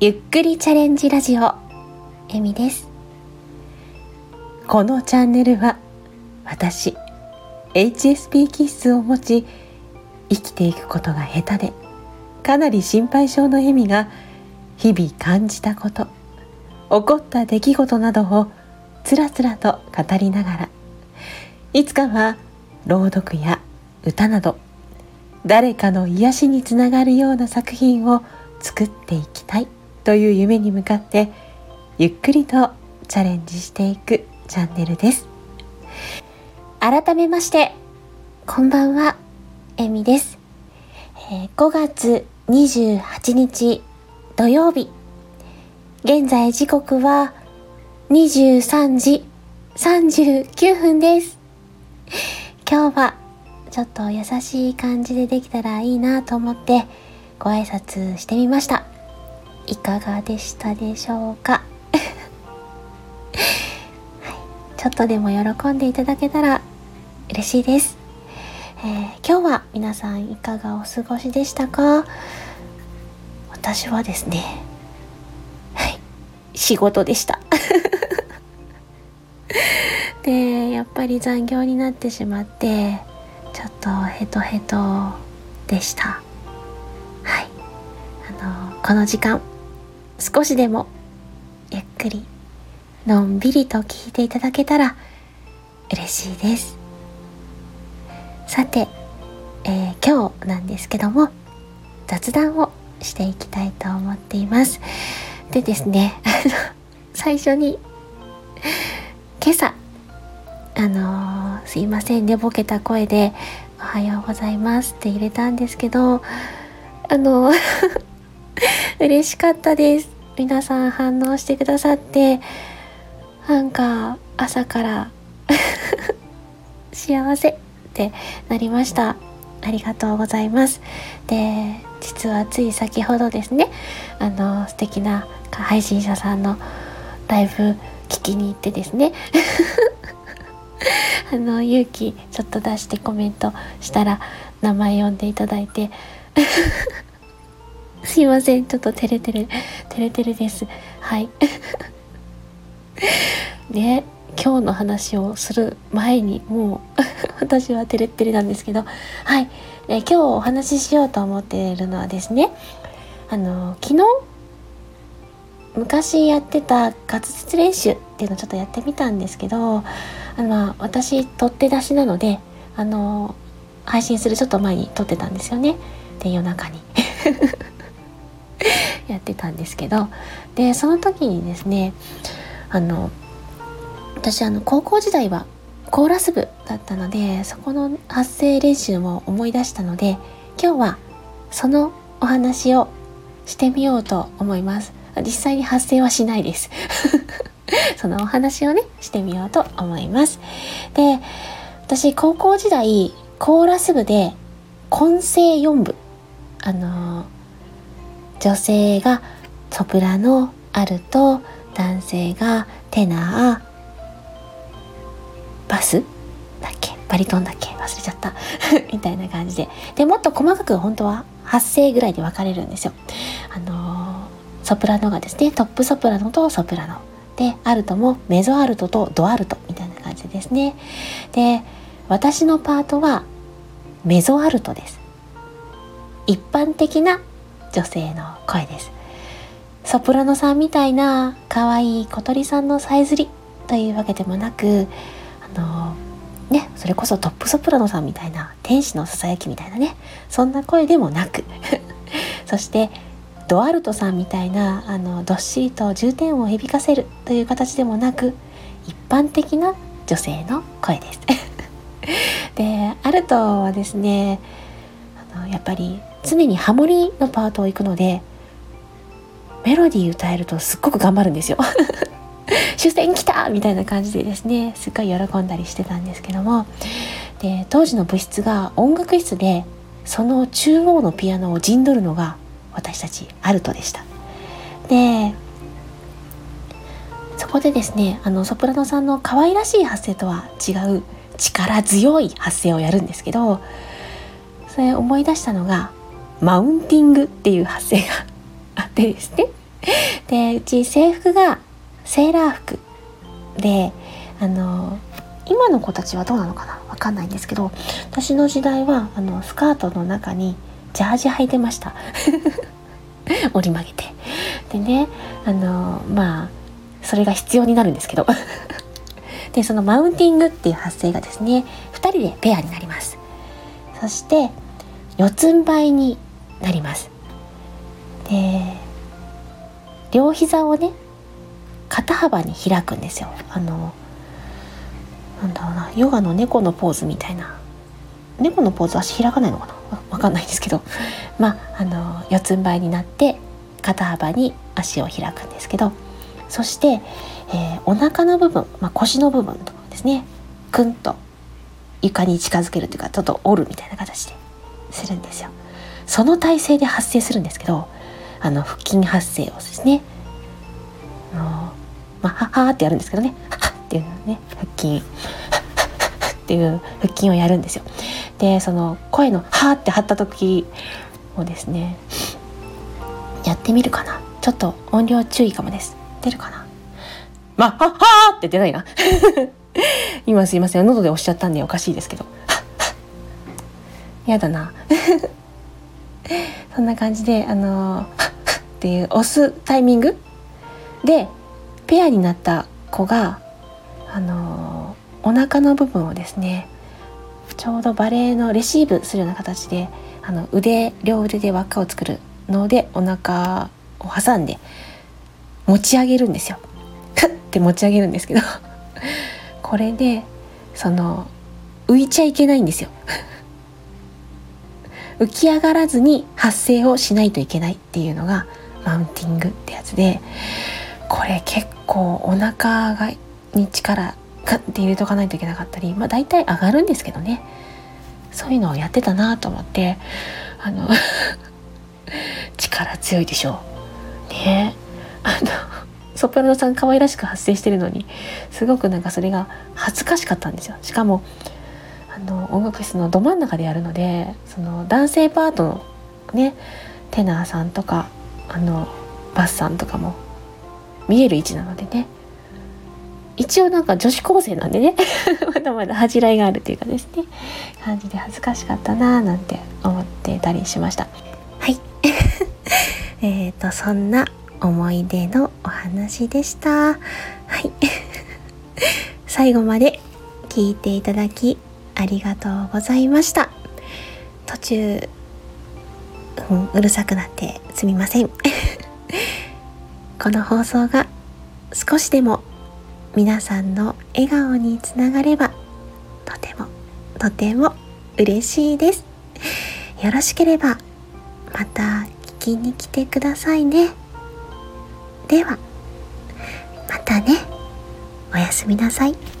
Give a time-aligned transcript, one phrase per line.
[0.00, 1.56] ゆっくりチャレンジラジオ
[2.28, 2.88] えみです。
[4.68, 5.76] このチャンネルは
[6.44, 6.96] 私
[7.74, 9.44] HSP 気質を持ち
[10.28, 11.72] 生きていくことが下手で
[12.44, 14.08] かなり心配性のエミが
[14.76, 16.10] 日々感じたこと起
[17.04, 18.46] こった出来事などを
[19.02, 20.68] つらつらと語りながら
[21.72, 22.36] いつかは
[22.86, 23.60] 朗読や
[24.04, 24.58] 歌など
[25.44, 28.22] 誰かの癒しにつながるような作品を
[28.60, 29.66] 作っていきたい。
[30.08, 31.28] という夢に向かって
[31.98, 32.70] ゆっくりと
[33.08, 35.28] チャレンジしていくチャンネルです。
[36.80, 37.74] 改めまして
[38.46, 39.18] こんばんは
[39.76, 40.38] えみです、
[41.30, 43.82] えー、5月28日
[44.34, 44.88] 土曜日。
[46.04, 47.34] 現在時刻は
[48.08, 49.26] 23時
[49.76, 51.38] 39分です。
[52.66, 53.14] 今日は
[53.70, 56.86] ちょっと優しい感じでできたらいいなと思って
[57.38, 58.87] ご挨拶してみました。
[59.68, 62.00] いかがでしたでしょうか、 はい、
[64.78, 66.62] ちょっとでも喜んでいただけたら
[67.30, 67.98] 嬉しいです、
[68.78, 72.06] えー、今日は皆さんいかがお過ごしでしたか？
[73.50, 74.62] 私はですね
[75.74, 75.98] はい
[76.54, 77.38] 仕事でした。
[80.22, 82.98] でやっぱり残業になってしまって
[83.52, 85.12] ちょっとヘトヘト
[85.66, 86.20] でした。
[87.22, 87.46] はい
[88.40, 89.40] あのこの時間
[90.18, 90.88] 少しでも
[91.70, 92.26] ゆっくり
[93.06, 94.96] のんびりと聞いていただけたら
[95.92, 96.76] 嬉しいです。
[98.48, 98.88] さて、
[99.64, 101.30] えー、今日なんですけども
[102.08, 104.80] 雑談をしていきたいと思っています。
[105.52, 106.54] でですねあの
[107.14, 107.78] 最初に
[109.40, 109.72] 今朝
[110.74, 113.32] あのー、すいません寝ぼけた声で
[113.80, 116.22] 「おはようございます」って入れたんですけど
[117.08, 117.54] あのー、
[119.00, 120.08] 嬉しかったです。
[120.36, 122.40] 皆さん反応してくださって
[123.48, 125.10] なんか朝から
[126.92, 127.54] 幸せっ
[127.92, 128.12] て
[128.48, 129.16] なりました。
[129.60, 130.80] ありがとうございます。
[131.26, 133.70] で実はつい先ほどですね
[134.18, 136.56] あの素敵な配信者さんの
[137.26, 137.76] ライブ
[138.08, 139.12] 聞きに行ってですね
[141.32, 144.20] あの勇気ちょっと出してコメントしたら
[144.62, 145.90] 名前読んでいただいて
[148.08, 148.64] すいません。
[148.64, 149.46] ちょっと照れてる。
[149.90, 150.66] 照れてるです。
[151.00, 151.28] はい。
[153.70, 154.02] ね。
[154.42, 156.80] 今日の話をする前にもう
[157.44, 158.86] 私は照れてれなんですけど。
[159.24, 159.48] はい、
[159.88, 162.48] え今日お話ししようと思っているのはですね。
[163.28, 164.04] あの昨日
[165.76, 169.84] 昔やってた滑舌練習っていうのをちょっとやってみたんですけど
[170.36, 172.40] あの私取って出しなので
[172.74, 173.34] あの
[173.84, 175.76] 配信するちょっと前に撮ってたんですよね。
[176.20, 176.80] で夜中に。
[179.08, 180.08] やってたんですけど
[180.54, 181.92] でその時にですね
[182.70, 183.10] あの
[184.16, 185.46] 私あの高校時代は
[185.90, 190.18] コーラス部だったのでそこの発声練習も思い出したので
[190.62, 190.98] 今日は
[191.50, 192.88] そのお話を
[193.46, 194.92] してみようと思います。
[195.22, 196.70] 実際に発声はしないです。
[197.96, 200.38] そのお話をねしてみようと思います。
[200.94, 201.18] で
[201.86, 204.34] 私高校時代コーラス部で
[204.90, 205.94] 混声4部
[206.62, 207.24] あの
[208.40, 209.22] 女性が
[209.70, 211.40] ソプラノアルト
[211.74, 213.68] 男性がテナー。
[215.68, 216.02] バス
[216.60, 216.96] だっけ？
[217.08, 217.68] バリトンだっけ？
[217.70, 218.34] 忘れちゃった。
[218.92, 219.68] みたいな感じで。
[219.96, 222.92] でもっと細かく本当は発声ぐらいで分かれるんですよ。
[223.54, 224.28] あの
[224.62, 226.96] ソプラノがですねトップソプラノとソプラノ。
[227.36, 230.74] でアルトもメゾアルトとドアルトみたいな感じですね。
[231.32, 231.62] で
[232.08, 233.22] 私のパートは
[234.04, 234.98] メゾアルトです。
[236.26, 237.20] 一般的な
[237.72, 238.90] 女性の声です。
[239.84, 243.28] ソプラノさんみたいな可愛い小鳥さんのさえずり
[243.66, 244.86] というわけでもなく
[245.40, 245.96] あの
[246.50, 249.96] ねそれこそトップソプラノさんみたいな天使のささやきみたいなね
[250.28, 251.44] そんな声でもなく。
[252.44, 252.90] そして
[253.48, 258.34] ドアルトさんみたいなあのどっしりと重点を響かせるという形でもなく
[258.86, 259.74] 一般的な
[260.06, 261.20] 女性の声です。
[262.56, 264.38] でアルトはですね
[265.34, 268.22] あのやっぱり常にハモリのパートを行くので
[269.64, 271.58] メロディー歌えるとすっごく頑張るんですよ。
[272.76, 276.66] 終戦来たみたいな感じでですねすっごい喜んだりしてたんですけども。
[277.40, 279.64] で当時の部室が音楽室で
[280.04, 282.36] その中央のピアノを陣取るのが
[282.72, 284.04] 私たちアルトでした。
[284.88, 285.34] で
[287.36, 291.02] そこでですねあのソプラノさんの可愛らしい発声とは違う
[291.36, 293.60] 力強い発声をやるんですけど
[294.68, 295.90] それ思い出したのが
[296.40, 298.04] マウンティングっていう発声が
[298.76, 299.46] あってですね
[300.28, 301.58] でうち制服が
[302.04, 302.78] セーラー服
[303.58, 303.92] で
[304.40, 304.98] あの
[305.46, 306.80] 今の子たちはどうなのかな？
[306.88, 307.70] わかんないんですけど
[308.10, 310.56] 私の時代はあのスカートの中に
[310.92, 311.94] ジャージ履いてました。
[313.52, 314.04] 折り曲げて。
[314.72, 315.08] でね
[315.44, 316.48] あのまあ
[317.02, 318.26] それが必要になるんですけど。
[319.52, 321.64] でそのマウンティングっていう発声がですね
[321.94, 323.18] 2人でペアになります。
[324.00, 324.50] そして
[325.16, 326.18] 四つん這いに
[326.60, 327.10] なります。
[328.28, 328.76] で
[330.10, 330.92] 両膝をね
[331.88, 333.28] 肩幅に開くんですよ。
[333.50, 333.92] あの
[335.42, 337.54] なんだろうなヨガの猫のポーズみたいな。
[338.38, 339.74] 猫のポーズ足開かないのかな？
[340.10, 340.82] わかんないですけど。
[341.38, 343.38] まああの四つん這いになって
[343.82, 345.92] 肩幅に足を開くんですけど。
[346.48, 347.02] そして、
[347.52, 350.24] えー、お腹の部分、まあ、腰の部分とかですね。
[350.70, 351.16] くんと
[352.02, 354.34] 床に近づけるというかちょっと折るみたいな形で
[354.90, 355.50] するんですよ
[356.08, 357.86] その体勢で発生するんですけど
[358.40, 360.02] あの腹筋発生をですね
[361.34, 361.42] あの
[362.22, 365.02] まあははってやるんですけどねははっていうのね腹筋っ
[366.46, 367.84] ていう腹筋をやるんですよ。
[368.38, 370.66] でその声の「は」って張った時
[371.36, 371.96] をですね
[373.44, 374.20] やってみるかな。
[374.40, 375.94] ちょっと音量注意かもです。
[376.22, 376.64] 出るかな。
[377.56, 378.84] まあ、はっはーって出ないな。
[380.26, 380.86] 今すいません。
[380.86, 382.24] 喉で押しちゃったんでおかしいですけど。
[384.26, 384.72] やだな。
[386.78, 390.16] そんな感じであのっていう押すタイミング
[391.02, 391.26] で
[391.88, 393.40] ペアになった子が
[394.08, 394.94] あの
[395.24, 396.68] お腹の部分をですね
[397.56, 399.88] ちょうどバレエのレシーブするような形で
[400.22, 404.60] あの腕両腕で輪っかを作るのでお腹を挟んで
[405.66, 406.58] 持ち上げるんですよ。
[407.26, 408.40] って持ち上げるんですけど
[409.62, 410.22] これで
[410.76, 411.26] その
[411.88, 412.90] 浮いちゃいけないんですよ。
[415.18, 418.46] 浮き上がらずに発声をしないといけないっていうのが
[418.84, 420.20] マウンティングってやつで
[421.08, 423.10] これ結構お腹が
[423.54, 427.42] に力ガッて入れとかないといけなかったりまあ大体上がるんですけどね。
[428.30, 429.98] そういうのをやってたなと思って
[430.60, 430.88] あの
[432.56, 433.60] 力強いでしょ
[434.30, 434.32] う。
[434.32, 434.74] ね。
[435.24, 435.50] あの
[436.14, 438.06] ソプラノさん可愛らしく発声してるのに
[438.50, 440.76] すごくなんかそれが恥ずかしかったんですよ。
[440.82, 441.22] しかも
[442.18, 445.84] あの音楽室のど真ん中でやるのでその男性パートの
[446.34, 446.54] ね
[447.10, 448.08] テナーさんとか
[448.48, 448.88] あの
[449.34, 450.14] バスさんとかも
[451.06, 452.06] 見える位置なのでね。
[453.38, 454.96] 一応なんか女子高生なんでね。
[455.54, 457.22] まだまだ恥じらいがあるっていうかですね。
[457.84, 461.06] 感じで恥ずかしかったなーなんて思ってたりしました。
[461.60, 461.78] はい。
[463.22, 464.26] えっとそんな
[464.60, 466.70] 思い出のお話でした。
[466.70, 466.96] は
[467.62, 467.70] い。
[469.28, 470.00] 最後まで
[470.48, 471.58] 聞いていただき
[471.98, 473.50] ありがとうございました。
[474.46, 475.08] 途中、
[476.48, 478.30] うん、うるさくなってすみません。
[480.22, 481.06] この放送が
[481.72, 482.40] 少しでも
[483.16, 485.50] 皆さんの笑顔につながれば
[486.24, 486.66] とても
[487.18, 487.74] とても
[488.16, 489.04] 嬉しいです。
[490.00, 490.78] よろしければ
[491.52, 492.06] また
[492.38, 493.88] 聞きに来てくださいね。
[495.26, 495.58] では
[496.88, 497.38] またね。
[498.32, 499.37] おやすみなさい。